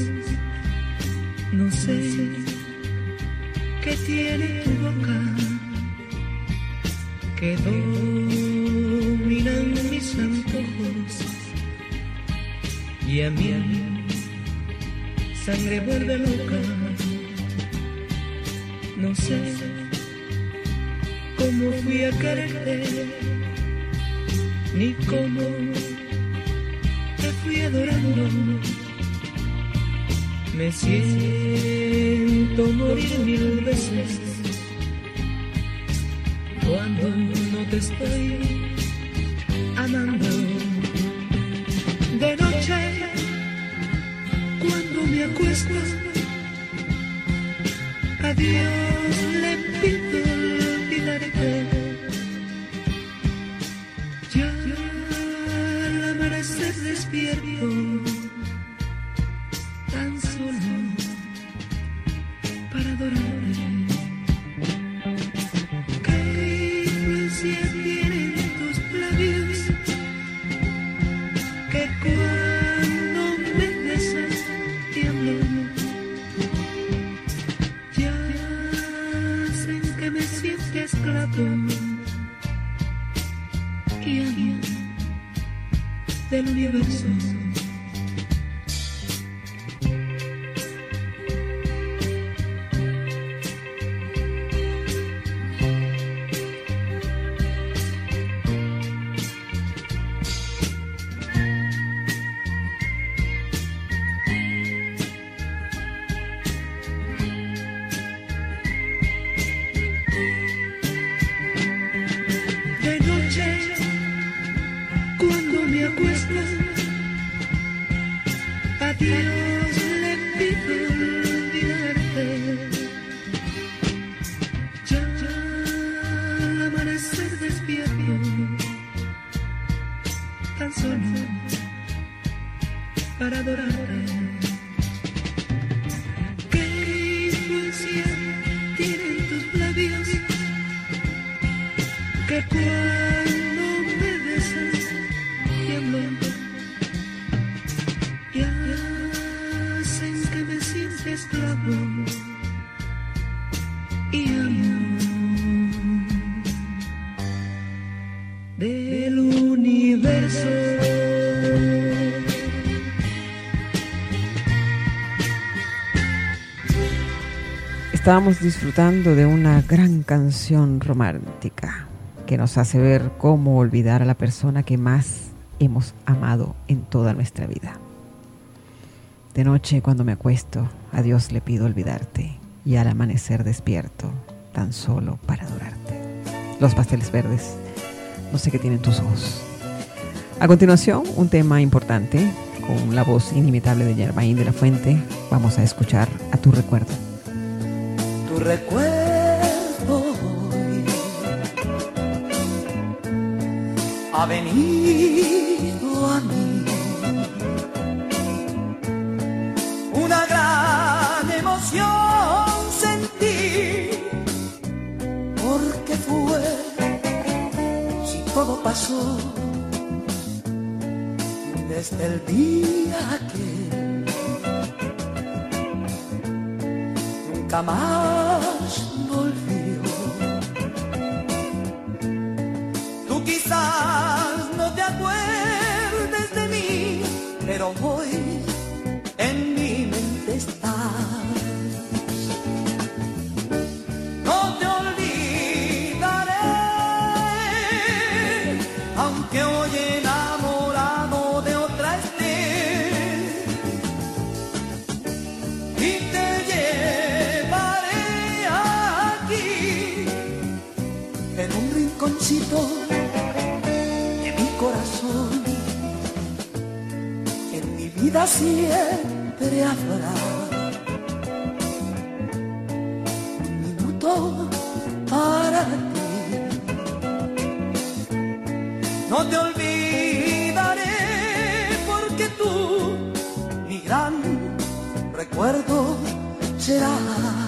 No 1.51 1.71
sé 1.71 1.99
qué 3.83 3.97
tiene 4.05 4.61
tu 4.65 4.71
boca 4.85 5.19
que 7.41 7.57
dominan 7.57 8.53
mis 9.91 10.15
antojos. 10.19 11.13
Y 13.09 13.23
a 13.23 13.31
mí 13.31 14.05
sangre 15.47 15.81
vuelve 15.81 16.19
loca. 16.19 16.61
No 18.99 19.15
sé 19.15 19.41
cómo 21.39 21.73
fui 21.83 22.05
a 22.05 22.11
quererte 22.19 23.07
ni 24.75 24.93
cómo 25.07 25.45
estoy 27.53 27.61
adorando. 27.61 28.61
Me 30.57 30.73
siento 30.73 32.67
morir 32.73 33.19
mil 33.21 33.61
veces 33.61 34.21
cuando 36.67 37.09
no 37.09 37.71
te 37.71 37.77
estoy 37.77 38.39
amando. 39.77 40.29
De 42.21 42.37
noche, 42.37 42.75
cuando 44.61 45.07
me 45.07 45.25
acuesto, 45.25 45.75
adiós. 48.23 49.42
Estábamos 168.13 168.41
disfrutando 168.41 169.15
de 169.15 169.25
una 169.25 169.63
gran 169.63 170.03
canción 170.03 170.81
romántica 170.83 171.87
que 172.27 172.37
nos 172.37 172.59
hace 172.59 172.79
ver 172.79 173.11
cómo 173.17 173.57
olvidar 173.57 174.03
a 174.03 174.05
la 174.05 174.13
persona 174.13 174.65
que 174.65 174.77
más 174.77 175.31
hemos 175.61 175.95
amado 176.05 176.55
en 176.69 176.83
toda 176.83 177.15
nuestra 177.15 177.47
vida. 177.47 177.79
De 179.33 179.45
noche 179.45 179.81
cuando 179.81 180.05
me 180.05 180.13
acuesto, 180.13 180.69
a 180.93 181.01
Dios 181.01 181.33
le 181.33 181.41
pido 181.41 181.65
olvidarte 181.65 182.39
y 182.67 182.77
al 182.77 182.89
amanecer 182.89 183.45
despierto, 183.45 184.11
tan 184.53 184.75
solo 184.75 185.19
para 185.25 185.47
adorarte. 185.47 185.95
Los 186.61 186.75
pasteles 186.75 187.11
verdes, 187.11 187.57
no 188.31 188.37
sé 188.37 188.51
qué 188.51 188.59
tienen 188.59 188.83
tus 188.83 189.01
ojos. 189.01 189.43
A 190.39 190.47
continuación, 190.49 191.05
un 191.17 191.31
tema 191.31 191.63
importante 191.63 192.31
con 192.67 192.95
la 192.95 193.05
voz 193.05 193.33
inimitable 193.33 193.87
de 193.87 193.95
Germain 193.95 194.37
de 194.37 194.45
la 194.45 194.53
Fuente. 194.53 195.03
Vamos 195.31 195.59
a 195.59 195.63
escuchar 195.63 196.09
a 196.31 196.37
tu 196.37 196.53
recuerdo 196.53 197.12
recuerdo 198.45 199.99
hoy. 199.99 200.85
Ha 204.13 204.27
venido 204.27 206.07
a 206.07 206.21
mí 206.21 206.65
una 209.93 210.27
gran 210.27 211.31
emoción 211.39 212.53
sentí 212.79 213.91
porque 215.43 215.95
fue 215.97 216.43
si 218.05 218.19
todo 218.35 218.63
pasó 218.63 219.19
desde 221.69 222.07
el 222.07 222.27
día 222.27 223.19
nunca 227.53 227.63
mais. 227.63 229.02
Rinconcito 262.33 262.61
de 264.23 264.33
mi 264.39 264.49
corazón. 264.59 265.43
En 267.53 267.77
mi 267.77 267.89
vida 267.89 268.27
siempre 268.27 269.65
habrá 269.65 270.15
un 273.45 273.61
minuto 273.61 274.49
para 275.09 275.65
ti. 275.65 276.09
No 279.11 279.27
te 279.27 279.37
olvidaré 279.37 280.95
porque 281.87 282.29
tú, 282.39 282.97
mi 283.69 283.81
gran 283.81 284.15
recuerdo 285.15 285.97
será. 286.59 287.42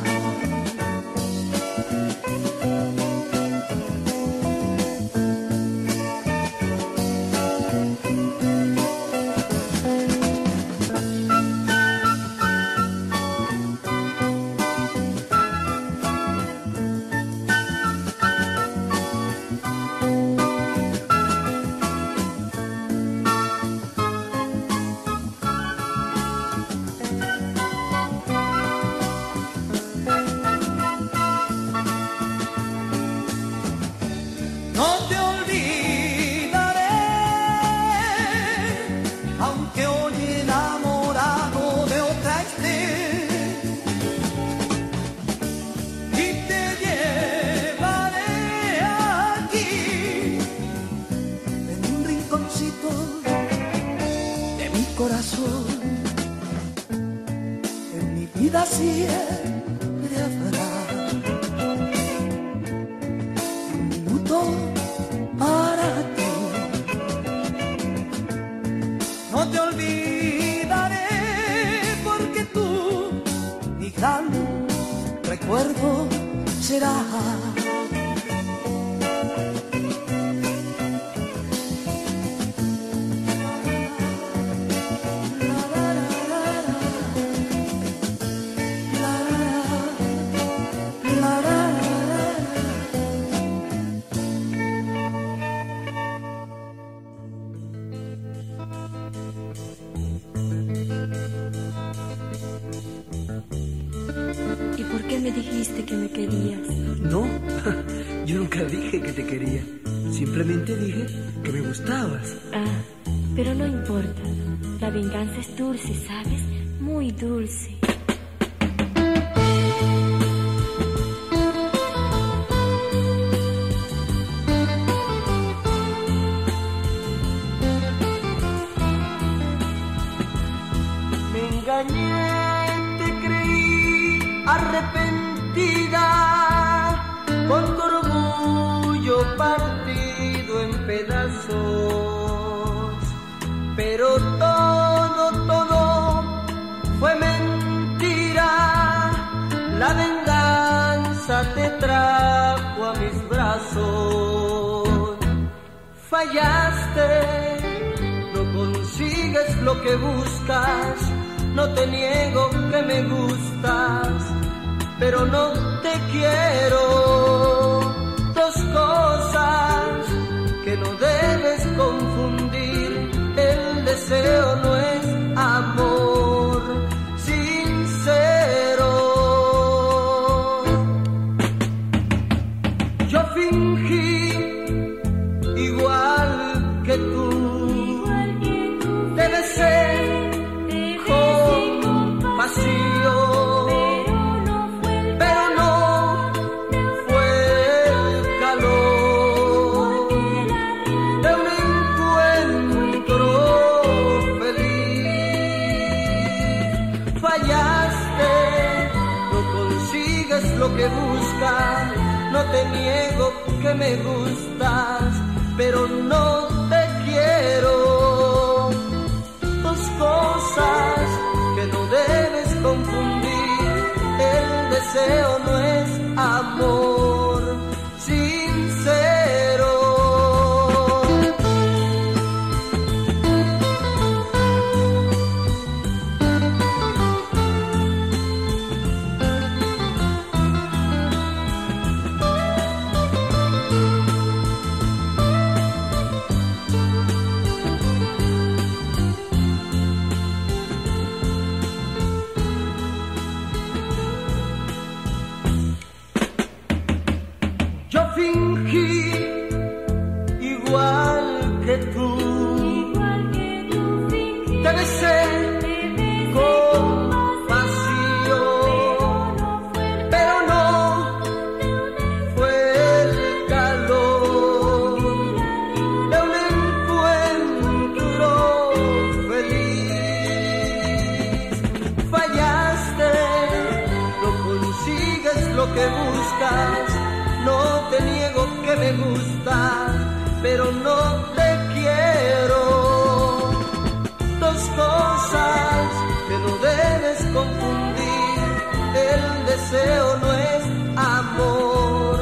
Deseo 299.74 300.18
no 300.18 300.32
es 300.32 300.64
amor 300.96 302.20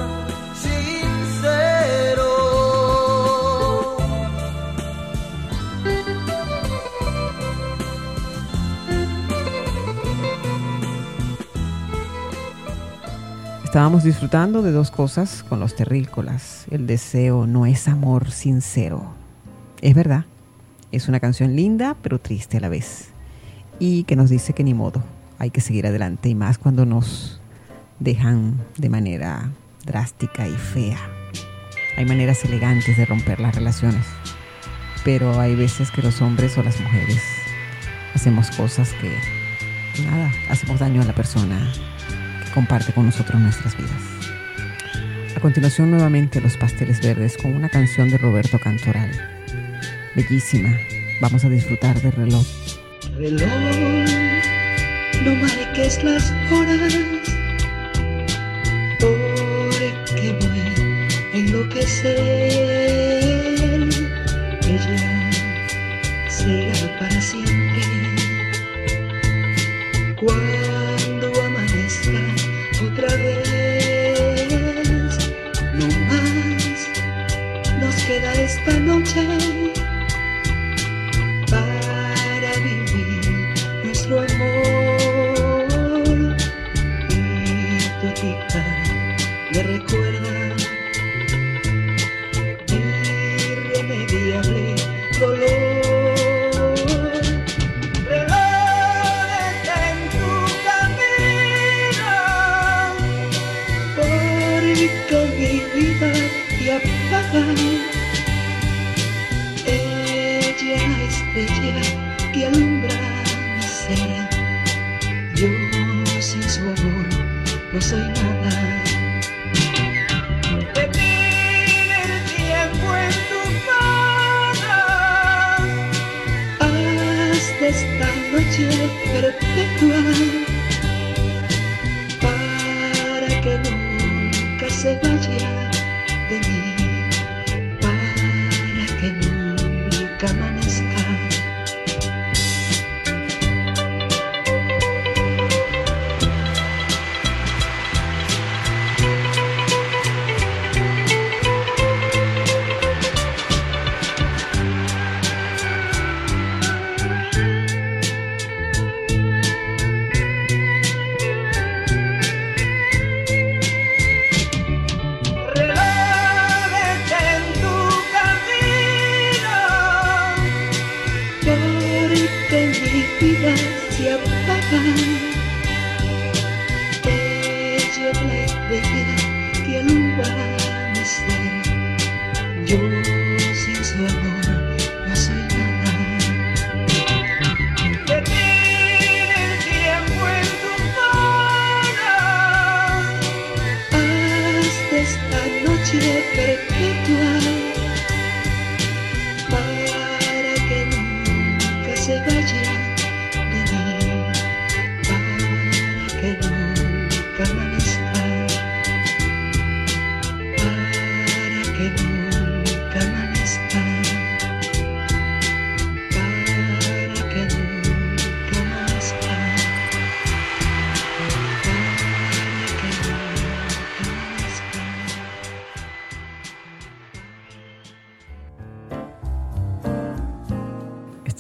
sincero. 0.55 2.23
Estábamos 13.65 14.05
disfrutando 14.05 14.63
de 14.63 14.73
dos 14.73 14.91
cosas 14.91 15.43
con 15.43 15.61
los 15.61 15.75
terrícolas. 15.75 16.67
El 16.71 16.87
deseo 16.87 17.47
no 17.47 17.67
es 17.67 17.87
amor 17.89 18.31
sincero. 18.31 19.13
Es 19.83 19.95
verdad, 19.95 20.25
es 20.91 21.09
una 21.09 21.21
canción 21.21 21.55
linda 21.55 21.97
pero 22.03 22.19
triste 22.19 22.57
a 22.57 22.61
la 22.61 22.69
vez. 22.71 23.09
Y 23.79 24.05
que 24.05 24.17
nos 24.17 24.31
dice 24.31 24.53
que 24.55 24.65
ni 24.65 24.75
modo, 24.75 25.03
hay 25.39 25.51
que 25.51 25.61
seguir 25.61 25.87
adelante 25.87 26.29
y 26.29 26.35
más 26.35 26.57
cuando 26.57 26.87
nos 26.87 27.42
dejan 28.03 28.59
de 28.77 28.89
manera 28.89 29.53
drástica 29.85 30.49
y 30.49 30.57
fea. 30.57 30.99
Hay 31.97 32.05
maneras 32.05 32.45
elegantes 32.45 32.97
de 32.97 33.05
romper 33.05 33.39
las 33.41 33.55
relaciones, 33.55 34.05
pero 35.05 35.39
hay 35.39 35.55
veces 35.55 35.91
que 35.91 36.03
los 36.03 36.21
hombres 36.21 36.57
o 36.59 36.63
las 36.63 36.81
mujeres 36.81 37.23
hacemos 38.15 38.51
cosas 38.51 38.93
que, 39.01 39.13
nada, 40.05 40.33
hacemos 40.51 40.81
daño 40.81 41.03
a 41.03 41.05
la 41.05 41.15
persona 41.15 41.73
que 42.45 42.51
comparte 42.53 42.93
con 42.93 43.07
nosotros 43.07 43.41
nuestras 43.41 43.77
vidas. 43.77 44.03
A 45.37 45.41
continuación 45.41 45.91
nuevamente 45.91 46.41
los 46.41 46.57
pasteles 46.57 47.01
verdes 47.01 47.37
con 47.37 47.55
una 47.55 47.69
canción 47.69 48.11
de 48.11 48.19
Roberto 48.19 48.59
Cantoral. 48.59 49.11
Bellísima. 50.15 50.77
Vamos 51.21 51.45
a 51.45 51.49
disfrutar 51.49 52.01
del 52.03 52.13
reloj. 52.13 52.47
reloj, 53.17 53.49
no 55.25 55.35
marques 55.37 56.03
las 56.03 56.33
horas, 56.53 56.95
a 61.73 61.81
enloquecer. 61.81 62.82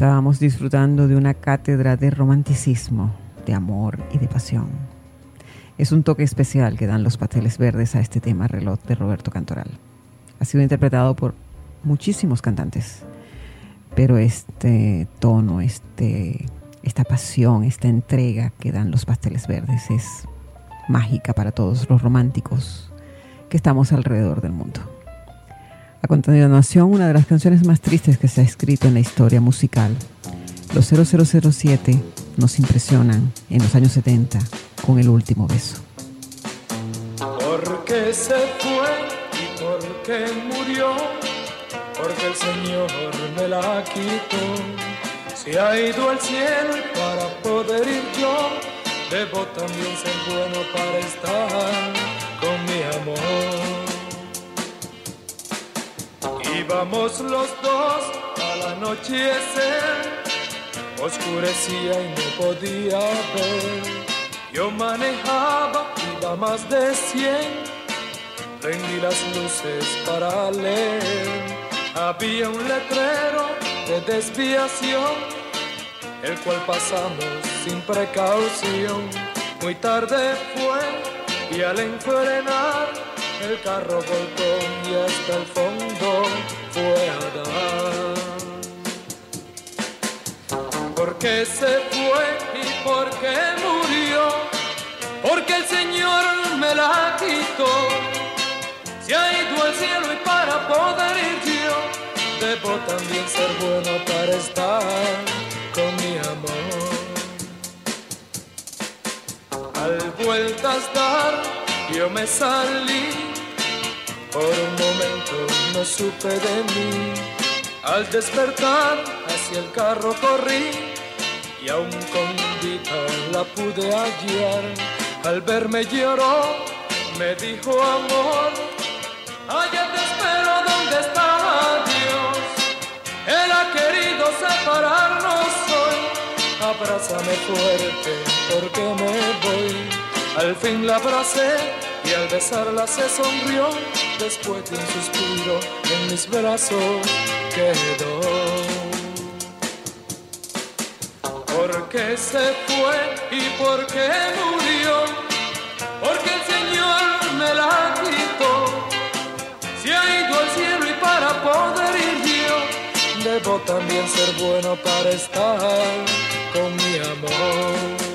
Estábamos 0.03 0.41
disfrutando 0.41 1.07
de 1.07 1.15
una 1.15 1.33
cátedra 1.33 1.97
de 1.97 2.11
romanticismo, 2.11 3.15
de 3.47 3.55
amor 3.55 4.01
y 4.13 4.19
de 4.19 4.27
pasión. 4.27 4.67
Es 5.79 5.93
un 5.93 6.03
toque 6.03 6.25
especial 6.25 6.77
que 6.77 6.89
dan 6.89 7.05
los 7.05 7.17
pasteles 7.17 7.57
verdes 7.57 7.95
a 7.95 8.01
este 8.01 8.19
tema 8.19 8.49
reloj 8.49 8.81
de 8.83 8.97
Roberto 8.97 9.31
Cantoral. 9.31 9.71
Ha 10.41 10.45
sido 10.45 10.61
interpretado 10.61 11.15
por 11.15 11.37
muchísimos 11.85 12.43
cantantes, 12.43 13.05
pero 13.95 14.19
este 14.19 15.07
tono, 15.21 15.61
este, 15.61 16.47
esta 16.83 17.05
pasión, 17.05 17.63
esta 17.63 17.87
entrega 17.87 18.51
que 18.59 18.73
dan 18.73 18.91
los 18.91 19.05
pasteles 19.05 19.47
verdes 19.47 19.89
es 19.89 20.27
mágica 20.89 21.33
para 21.33 21.53
todos 21.53 21.89
los 21.89 22.03
románticos 22.03 22.93
que 23.49 23.57
estamos 23.57 23.93
alrededor 23.93 24.41
del 24.41 24.51
mundo. 24.51 24.81
A 26.05 26.09
continuación, 26.09 26.93
una 26.93 27.07
de 27.07 27.15
las 27.15 27.27
canciones 27.27 27.65
más 27.65 27.81
tristes 27.81 28.19
que 28.19 28.27
se 28.27 28.41
ha 28.41 28.45
escrito 28.45 28.89
en 28.89 28.95
la 28.95 29.01
historia 29.01 29.41
musical. 29.41 29.97
Los 30.75 30.87
0007 30.87 32.03
nos 32.39 32.59
impresionan 32.59 33.33
en 33.49 33.63
los 33.63 33.73
años 33.77 33.93
70 33.93 34.41
con 34.85 34.99
el 34.99 35.09
último 35.09 35.47
beso. 35.47 35.77
Porque 37.19 38.13
se 38.13 38.35
fue 38.35 38.91
y 39.39 39.63
porque 39.63 40.27
murió, 40.53 40.97
porque 41.97 42.27
el 42.27 42.35
Señor 42.35 42.91
me 43.37 43.47
la 43.47 43.85
quitó. 43.85 45.37
Se 45.37 45.57
ha 45.57 45.81
ido 45.81 46.11
al 46.11 46.19
cielo 46.19 46.75
para 46.95 47.43
poder 47.45 47.87
ir 47.87 48.03
yo, 48.21 48.49
debo 49.09 49.47
también 49.55 49.97
ser 50.03 50.35
bueno 50.35 50.67
para 50.75 50.99
estar 50.99 51.93
con 52.41 52.65
mi 52.65 52.83
amor. 53.01 53.82
Íbamos 56.65 57.19
los 57.21 57.49
dos 57.61 58.03
al 58.41 58.77
anochecer, 58.77 59.83
oscurecía 61.03 61.95
y 62.01 62.09
no 62.11 62.45
podía 62.45 62.99
ver. 62.99 63.83
Yo 64.53 64.71
manejaba, 64.71 65.93
iba 66.21 66.37
más 66.37 66.69
de 66.71 66.95
100, 66.95 67.35
prendí 68.61 69.01
las 69.01 69.21
luces 69.35 69.85
para 70.07 70.53
leer. 70.53 71.03
Había 71.97 72.49
un 72.49 72.69
letrero 72.69 73.47
de 73.89 74.01
desviación, 74.03 75.15
el 76.23 76.39
cual 76.43 76.63
pasamos 76.65 77.25
sin 77.65 77.81
precaución. 77.81 79.11
Muy 79.63 79.75
tarde 79.75 80.37
fue 80.55 81.59
y 81.59 81.63
al 81.63 81.79
enfrenar 81.81 83.12
el 83.43 83.61
carro 83.63 83.97
volcó 83.97 84.51
y 84.89 84.95
hasta 84.95 85.37
el 85.37 85.47
fondo 85.47 86.25
fue 86.71 87.11
a 87.11 87.19
dar. 87.37 88.15
Porque 90.95 91.45
se 91.45 91.81
fue 91.91 92.25
y 92.55 92.65
porque 92.85 93.35
murió, 93.65 94.25
porque 95.23 95.57
el 95.57 95.65
Señor 95.65 96.25
me 96.59 96.75
la 96.75 97.17
quitó. 97.19 97.73
Se 99.05 99.15
ha 99.15 99.33
ido 99.33 99.63
al 99.63 99.75
cielo 99.75 100.13
y 100.13 100.17
para 100.25 100.69
poder 100.69 101.17
ir 101.17 101.41
yo, 101.65 102.47
debo 102.47 102.77
también 102.87 103.29
ser 103.29 103.51
bueno 103.61 104.05
para 104.05 104.37
estar 104.37 104.83
con 105.75 105.97
mi 105.97 106.19
amor. 106.19 106.93
Al 109.83 109.99
vueltas 110.25 110.83
dar, 110.95 111.43
yo 111.93 112.09
me 112.09 112.27
salí, 112.27 113.32
por 114.33 114.43
un 114.45 114.73
momento 114.85 115.37
no 115.75 115.85
supe 115.85 116.29
de 116.29 116.57
mí. 116.75 117.13
Al 117.83 118.09
despertar 118.11 119.05
hacia 119.27 119.59
el 119.59 119.71
carro 119.73 120.15
corrí 120.21 120.71
y 121.63 121.69
aún 121.69 121.91
con 122.15 122.29
vida 122.63 123.01
la 123.33 123.45
pude 123.45 123.93
hallar. 123.95 124.65
Al 125.25 125.41
verme 125.43 125.85
lloró, 125.85 126.57
me 127.19 127.35
dijo 127.37 127.71
amor, 127.71 128.51
allá 129.49 129.85
te 129.93 130.01
espero 130.09 130.55
donde 130.71 130.97
está 131.07 131.85
Dios. 131.93 132.39
Él 133.27 133.53
ha 133.53 133.65
querido 133.79 134.27
separarnos 134.45 135.53
hoy, 135.81 135.99
abrázame 136.73 137.35
fuerte 137.49 138.13
porque 138.51 138.81
me 138.81 139.15
voy. 139.45 139.89
Al 140.39 140.57
fin 140.57 140.87
la 140.87 140.97
abracé 140.97 141.92
y 142.13 142.15
al 142.15 142.29
besarla 142.29 142.87
se 142.87 143.09
sonrió. 143.09 143.69
Después 144.19 144.71
de 144.71 144.77
un 144.77 144.87
suspiro 144.89 145.59
en 145.93 146.11
mis 146.11 146.29
brazos 146.29 147.07
quedó. 147.55 148.21
Porque 151.47 152.17
se 152.17 152.53
fue 152.67 152.99
y 153.31 153.43
porque 153.63 154.05
murió. 154.41 154.97
Porque 156.01 156.31
el 156.39 156.43
Señor 156.55 157.33
me 157.39 157.55
la 157.55 157.95
quitó. 158.03 158.53
Se 159.83 159.95
ha 159.95 160.05
ido 160.21 160.39
al 160.39 160.49
cielo 160.51 160.85
y 160.89 161.01
para 161.01 161.43
poder 161.43 161.95
ir 161.97 162.19
yo, 162.47 163.31
debo 163.31 163.59
también 163.61 164.07
ser 164.09 164.35
bueno 164.35 164.77
para 164.77 165.11
estar 165.11 165.89
con 166.53 166.77
mi 166.77 166.99
amor. 166.99 168.12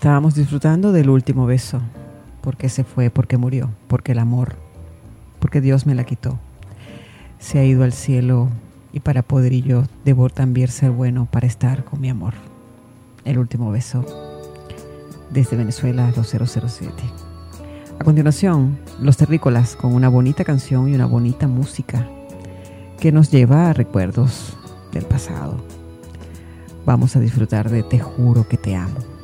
Estábamos 0.00 0.34
disfrutando 0.34 0.92
del 0.92 1.10
último 1.10 1.44
beso, 1.44 1.78
porque 2.40 2.70
se 2.70 2.84
fue, 2.84 3.10
porque 3.10 3.36
murió, 3.36 3.68
porque 3.86 4.12
el 4.12 4.18
amor, 4.18 4.54
porque 5.38 5.60
Dios 5.60 5.84
me 5.84 5.94
la 5.94 6.04
quitó. 6.04 6.38
Se 7.38 7.58
ha 7.58 7.66
ido 7.66 7.84
al 7.84 7.92
cielo 7.92 8.48
y 8.94 9.00
para 9.00 9.20
poder 9.20 9.52
y 9.52 9.60
yo 9.60 9.82
debo 10.06 10.30
también 10.30 10.68
ser 10.68 10.90
bueno 10.90 11.28
para 11.30 11.46
estar 11.46 11.84
con 11.84 12.00
mi 12.00 12.08
amor. 12.08 12.32
El 13.26 13.36
último 13.36 13.70
beso 13.70 14.06
desde 15.28 15.58
Venezuela 15.58 16.10
2007. 16.16 16.94
A 17.98 18.02
continuación, 18.02 18.78
Los 19.02 19.18
Terrícolas 19.18 19.76
con 19.76 19.94
una 19.94 20.08
bonita 20.08 20.44
canción 20.44 20.88
y 20.88 20.94
una 20.94 21.04
bonita 21.04 21.46
música 21.46 22.08
que 22.98 23.12
nos 23.12 23.30
lleva 23.30 23.68
a 23.68 23.74
recuerdos 23.74 24.56
del 24.92 25.04
pasado. 25.04 25.62
Vamos 26.86 27.16
a 27.16 27.20
disfrutar 27.20 27.68
de 27.68 27.82
Te 27.82 27.98
juro 27.98 28.48
que 28.48 28.56
te 28.56 28.74
amo. 28.74 29.19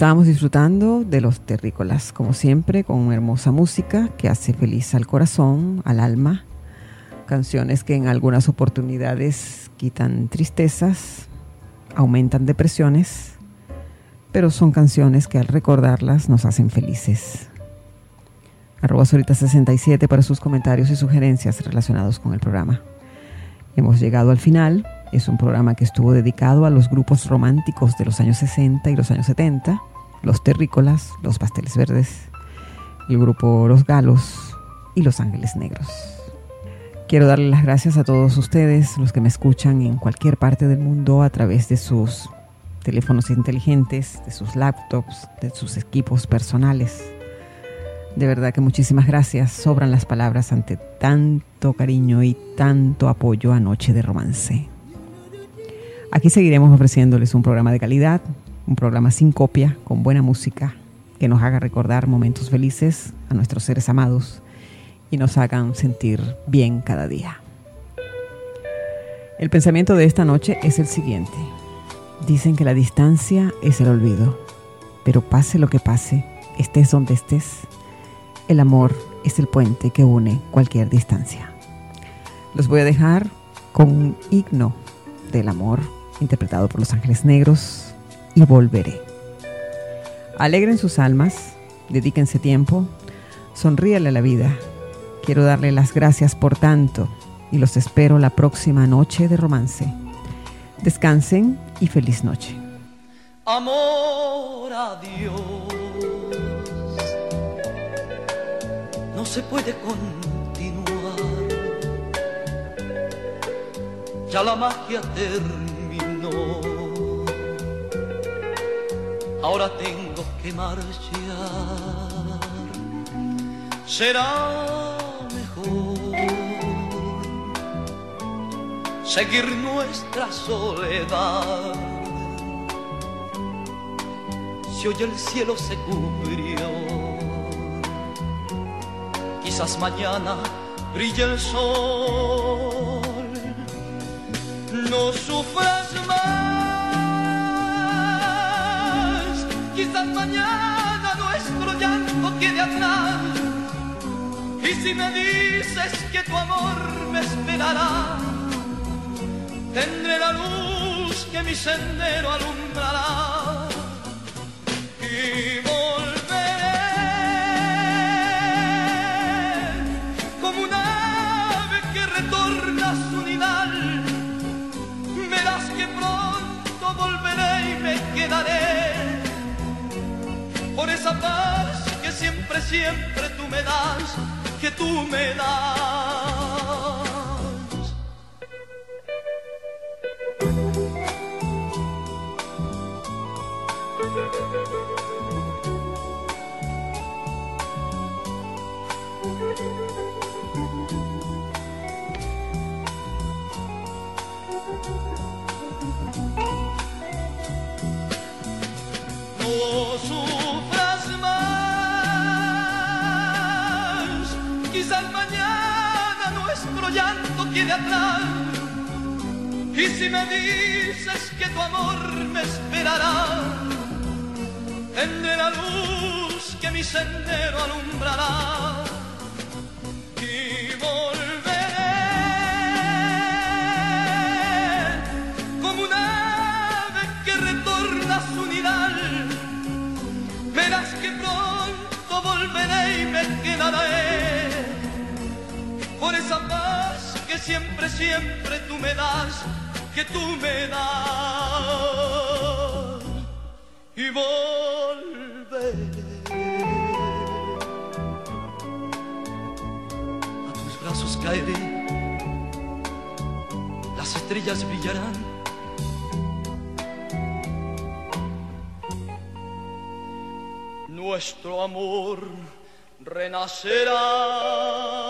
Estábamos 0.00 0.26
disfrutando 0.26 1.04
de 1.04 1.20
los 1.20 1.40
terrícolas, 1.42 2.14
como 2.14 2.32
siempre, 2.32 2.84
con 2.84 3.12
hermosa 3.12 3.52
música 3.52 4.08
que 4.16 4.30
hace 4.30 4.54
feliz 4.54 4.94
al 4.94 5.06
corazón, 5.06 5.82
al 5.84 6.00
alma. 6.00 6.46
Canciones 7.26 7.84
que 7.84 7.96
en 7.96 8.08
algunas 8.08 8.48
oportunidades 8.48 9.70
quitan 9.76 10.28
tristezas, 10.28 11.28
aumentan 11.94 12.46
depresiones, 12.46 13.34
pero 14.32 14.48
son 14.48 14.72
canciones 14.72 15.28
que 15.28 15.36
al 15.36 15.48
recordarlas 15.48 16.30
nos 16.30 16.46
hacen 16.46 16.70
felices. 16.70 17.50
Arroba 18.80 19.04
Sorita67 19.04 20.08
para 20.08 20.22
sus 20.22 20.40
comentarios 20.40 20.88
y 20.88 20.96
sugerencias 20.96 21.62
relacionados 21.62 22.18
con 22.18 22.32
el 22.32 22.40
programa. 22.40 22.80
Hemos 23.76 24.00
llegado 24.00 24.30
al 24.30 24.38
final. 24.38 24.86
Es 25.12 25.28
un 25.28 25.38
programa 25.38 25.74
que 25.74 25.84
estuvo 25.84 26.12
dedicado 26.12 26.64
a 26.66 26.70
los 26.70 26.88
grupos 26.88 27.26
románticos 27.26 27.96
de 27.98 28.04
los 28.04 28.20
años 28.20 28.38
60 28.38 28.90
y 28.90 28.96
los 28.96 29.10
años 29.10 29.26
70, 29.26 29.82
los 30.22 30.44
terrícolas, 30.44 31.10
los 31.22 31.38
pasteles 31.38 31.76
verdes, 31.76 32.28
el 33.08 33.18
grupo 33.18 33.66
Los 33.66 33.84
Galos 33.84 34.56
y 34.94 35.02
Los 35.02 35.18
Ángeles 35.18 35.56
Negros. 35.56 35.88
Quiero 37.08 37.26
darle 37.26 37.50
las 37.50 37.64
gracias 37.64 37.96
a 37.96 38.04
todos 38.04 38.36
ustedes, 38.36 38.96
los 38.98 39.12
que 39.12 39.20
me 39.20 39.26
escuchan 39.26 39.82
en 39.82 39.96
cualquier 39.96 40.36
parte 40.36 40.68
del 40.68 40.78
mundo 40.78 41.22
a 41.22 41.30
través 41.30 41.68
de 41.68 41.76
sus 41.76 42.30
teléfonos 42.84 43.30
inteligentes, 43.30 44.22
de 44.24 44.30
sus 44.30 44.54
laptops, 44.54 45.28
de 45.42 45.50
sus 45.50 45.76
equipos 45.76 46.28
personales. 46.28 47.02
De 48.14 48.28
verdad 48.28 48.54
que 48.54 48.60
muchísimas 48.60 49.08
gracias. 49.08 49.50
Sobran 49.50 49.90
las 49.90 50.06
palabras 50.06 50.52
ante 50.52 50.76
tanto 50.76 51.72
cariño 51.72 52.22
y 52.22 52.36
tanto 52.56 53.08
apoyo 53.08 53.52
a 53.52 53.58
Noche 53.58 53.92
de 53.92 54.02
Romance. 54.02 54.69
Aquí 56.12 56.28
seguiremos 56.28 56.72
ofreciéndoles 56.72 57.36
un 57.36 57.42
programa 57.42 57.70
de 57.70 57.78
calidad, 57.78 58.20
un 58.66 58.74
programa 58.74 59.12
sin 59.12 59.30
copia, 59.30 59.76
con 59.84 60.02
buena 60.02 60.22
música, 60.22 60.74
que 61.20 61.28
nos 61.28 61.40
haga 61.40 61.60
recordar 61.60 62.08
momentos 62.08 62.50
felices 62.50 63.12
a 63.28 63.34
nuestros 63.34 63.62
seres 63.62 63.88
amados 63.88 64.42
y 65.12 65.18
nos 65.18 65.38
hagan 65.38 65.76
sentir 65.76 66.20
bien 66.48 66.80
cada 66.80 67.06
día. 67.06 67.40
El 69.38 69.50
pensamiento 69.50 69.94
de 69.94 70.04
esta 70.04 70.24
noche 70.24 70.58
es 70.64 70.80
el 70.80 70.86
siguiente. 70.86 71.36
Dicen 72.26 72.56
que 72.56 72.64
la 72.64 72.74
distancia 72.74 73.52
es 73.62 73.80
el 73.80 73.86
olvido, 73.86 74.36
pero 75.04 75.20
pase 75.22 75.60
lo 75.60 75.68
que 75.68 75.78
pase, 75.78 76.24
estés 76.58 76.90
donde 76.90 77.14
estés, 77.14 77.60
el 78.48 78.58
amor 78.58 78.96
es 79.24 79.38
el 79.38 79.46
puente 79.46 79.90
que 79.90 80.02
une 80.02 80.40
cualquier 80.50 80.90
distancia. 80.90 81.52
Los 82.54 82.66
voy 82.66 82.80
a 82.80 82.84
dejar 82.84 83.28
con 83.70 83.88
un 83.88 84.16
himno 84.32 84.74
del 85.30 85.48
amor 85.48 85.99
interpretado 86.20 86.68
por 86.68 86.80
los 86.80 86.92
ángeles 86.92 87.24
negros 87.24 87.92
y 88.34 88.42
volveré. 88.42 89.00
Alegren 90.38 90.78
sus 90.78 90.98
almas, 90.98 91.54
dedíquense 91.88 92.38
tiempo, 92.38 92.86
sonríale 93.54 94.08
a 94.08 94.12
la 94.12 94.20
vida. 94.20 94.56
Quiero 95.24 95.44
darle 95.44 95.72
las 95.72 95.92
gracias 95.92 96.34
por 96.34 96.56
tanto 96.56 97.08
y 97.52 97.58
los 97.58 97.76
espero 97.76 98.18
la 98.18 98.30
próxima 98.30 98.86
noche 98.86 99.28
de 99.28 99.36
romance. 99.36 99.92
Descansen 100.82 101.58
y 101.80 101.88
feliz 101.88 102.24
noche. 102.24 102.56
Amor 103.44 104.72
a 104.72 105.00
Dios. 105.00 105.40
No 109.14 109.26
se 109.26 109.42
puede 109.42 109.74
continuar 109.74 110.30
ya 114.30 114.44
la 114.44 114.54
magia 114.54 115.00
terminó. 115.14 115.69
Ahora 119.42 119.68
tengo 119.78 120.24
que 120.42 120.52
marchar. 120.52 120.90
Será 123.86 124.96
mejor 125.34 125.98
seguir 129.04 129.46
nuestra 129.56 130.30
soledad. 130.30 131.74
Si 134.72 134.86
hoy 134.88 134.96
el 135.00 135.18
cielo 135.18 135.56
se 135.56 135.74
cubrió, 135.76 136.70
quizás 139.42 139.78
mañana 139.78 140.36
brille 140.94 141.24
el 141.24 141.38
sol. 141.38 142.69
No 144.88 145.12
sufras 145.12 145.92
más, 146.06 147.36
quizás 149.74 150.06
mañana 150.06 151.14
nuestro 151.18 151.78
llanto 151.78 152.38
quede 152.38 152.60
atrás. 152.60 153.20
Y 154.62 154.74
si 154.82 154.94
me 154.94 155.10
dices 155.12 155.92
que 156.12 156.22
tu 156.22 156.36
amor 156.36 156.78
me 157.12 157.20
esperará, 157.20 158.16
tendré 159.74 160.18
la 160.18 160.32
luz 160.32 161.26
que 161.30 161.42
mi 161.42 161.54
sendero 161.54 162.32
alumbrará. 162.32 163.68
Y 165.02 165.60
quedaré 178.14 179.20
por 180.76 180.88
esa 180.88 181.18
paz 181.20 181.84
que 182.02 182.10
siempre, 182.12 182.60
siempre 182.62 183.28
tú 183.36 183.46
me 183.48 183.62
das, 183.62 184.14
que 184.60 184.70
tú 184.70 185.06
me 185.10 185.34
das. 185.34 186.29
Llanto 216.90 217.50
quede 217.52 217.72
atrás. 217.72 218.20
Y 219.74 219.86
si 219.86 220.08
me 220.10 220.26
dices 220.26 221.32
que 221.38 221.48
tu 221.48 221.60
amor 221.60 221.98
me 222.34 222.42
esperará, 222.42 223.14
tendré 224.94 225.36
la 225.36 225.50
luz 225.50 226.56
que 226.60 226.70
mi 226.70 226.82
sendero 226.82 227.56
alumbrará. 227.64 228.84
Y 230.20 230.74
volveré 230.86 231.96
como 235.62 235.82
un 235.82 235.92
ave 235.92 237.02
que 237.24 237.34
retorna 237.36 238.16
a 238.16 238.34
su 238.34 238.46
nidal. 238.46 239.28
Verás 240.54 240.88
que 240.94 241.10
pronto 241.12 242.22
volveré 242.22 243.02
y 243.02 243.04
me 243.06 243.42
quedaré 243.42 244.50
por 245.98 246.14
esa 246.14 246.38
paz 246.48 246.69
siempre, 247.40 247.88
siempre 247.88 248.58
tú 248.68 248.78
me 248.78 248.94
das, 248.94 249.42
que 249.94 250.04
tú 250.04 250.20
me 250.40 250.68
das. 250.68 251.00
Y 253.96 254.10
volveré 254.10 255.72
a 260.48 260.52
tus 260.52 260.80
brazos 260.82 261.18
caeré, 261.22 261.86
las 263.96 264.14
estrellas 264.16 264.64
brillarán. 264.64 265.40
Nuestro 270.88 271.62
amor 271.62 272.18
renacerá. 273.00 275.09